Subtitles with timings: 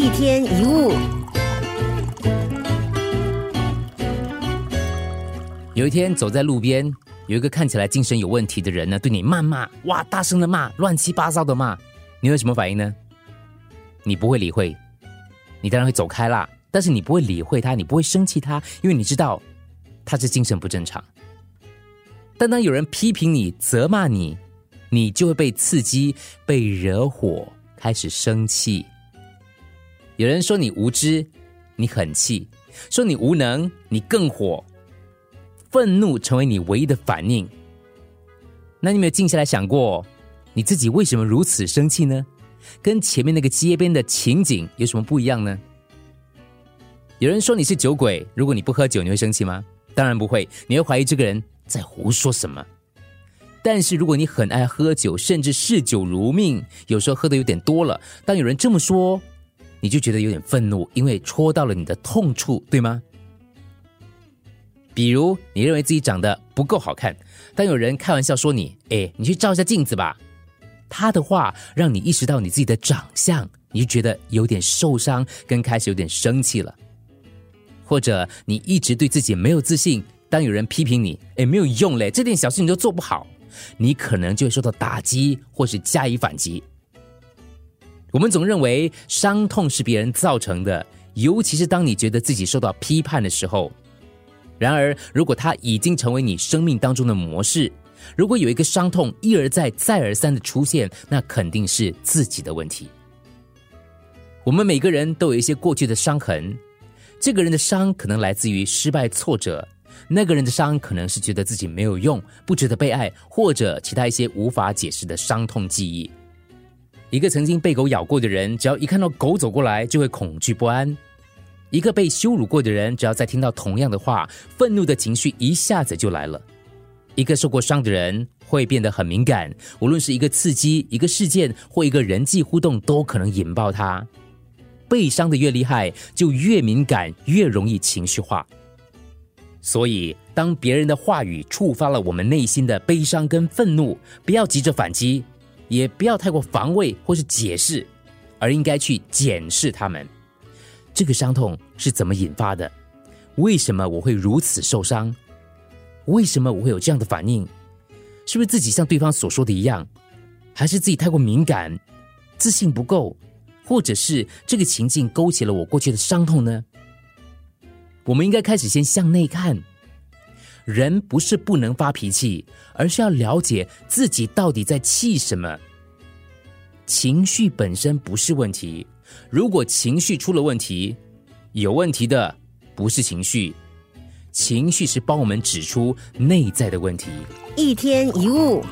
[0.00, 0.92] 一天一物。
[5.74, 6.90] 有一天走在路边，
[7.26, 11.76] 有一个看起来精神有问题的人呢，对你谩骂，哇，大声的骂，乱七八糟的骂，
[12.22, 12.94] 你有什么反应呢？
[14.02, 14.74] 你不会理会，
[15.60, 16.48] 你当然会走开啦。
[16.70, 19.38] 但是你不会理会他，你不会生气他，因为你知道
[20.06, 21.04] 他是精神不正常。
[22.38, 24.34] 但当有人批评你、责骂你，
[24.88, 27.46] 你就会被刺激、被惹火，
[27.76, 28.86] 开始生气。
[30.20, 31.26] 有人说你无知，
[31.76, 32.46] 你很气；
[32.90, 34.62] 说你无能，你更火。
[35.70, 37.48] 愤怒成为你唯一的反应。
[38.80, 40.04] 那你有没有静下来想过，
[40.52, 42.26] 你自己为什么如此生气呢？
[42.82, 45.58] 跟前面那个街边的情景有什么不一样呢？
[47.18, 49.64] 有人说你是酒鬼，如果你不喝酒，你会生气吗？
[49.94, 52.62] 当然不会，你会怀疑这个人在胡说什么。
[53.62, 59.18] 但是如果你很爱喝酒，甚至嗜酒如命，有时候喝的有点多了，当有人这么说，
[59.80, 63.02] 你就觉得有点愤怒，因为戳到了你的痛处，对吗？
[64.92, 67.16] 比如你认为自己长得不够好看，
[67.54, 70.16] 当有人开玩笑说你，哎，你去照一下镜子吧。
[70.88, 76.74] 他的话让你意识到你自己的长相，你就觉得有点受伤，跟开始有点生气了。
[77.84, 83.26] 或者你一直对自己没有自信，当有人批评你，哎，没有用嘞，这点小事你都做不好，
[83.76, 86.62] 你可能就会受到打击，或是加以反击。
[88.12, 93.70] 我们总认为伤痛是别人造成的，尤其是当你觉得自己受到批判的时候。
[94.58, 97.72] 然而，如果它已经成为你生命当中的模式，
[98.16, 102.88] 如果有一个伤痛一而再、再而三的出现，那肯定是自己的问题。
[104.44, 106.56] 我们每个人都有一些过去的伤痕，
[107.20, 109.62] 这个人的伤可能来自于失败、挫折；
[110.08, 116.10] 那个人的伤可能是觉得自己没有用、不值得被爱，或者其他一些无法解释的伤痛记忆。
[117.10, 120.96] 一个曾经被狗咬过的人，只要一看到狗走过来，就会恐惧不安。
[121.70, 126.40] 一个被羞辱过的人，只要再听到同样的话，愤怒的情绪一下子就来了。
[127.16, 134.06] 一个受过伤的人会变得很敏感，无论是一个刺激、一个事件或一个人际互动，都可能引爆他。
[134.88, 138.46] 被伤的越厉害，就越敏感，越容易情绪化。
[139.60, 145.22] 所以，当别人的话语触发了我们内心的悲伤跟愤怒，不要急着反击，
[145.70, 147.86] 也不要太过防卫或是解释，
[148.38, 150.06] 而应该去检视他们。
[150.92, 152.70] 这个伤痛是怎么引发的？
[153.36, 155.14] 为什么我会如此受伤？
[156.06, 157.46] 为什么我会有这样的反应？
[158.26, 159.86] 是不是自己像对方所说的一样，
[160.52, 161.78] 还是自己太过敏感、
[162.36, 163.16] 自信不够，
[163.64, 166.64] 或者是这个情境勾起了我过去的伤痛呢？
[168.04, 169.56] 我们应该开始先向内看。
[170.70, 172.44] 人不是不能发脾气，
[172.74, 175.58] 而是要了解自己到底在气什么。
[176.86, 178.86] 情绪本身不是问题。
[179.28, 180.96] 如果情绪出了问题，
[181.52, 182.34] 有问题的
[182.74, 183.54] 不是情绪，
[184.32, 187.10] 情绪是帮我们指出内在的问题。
[187.56, 188.62] 一天一物。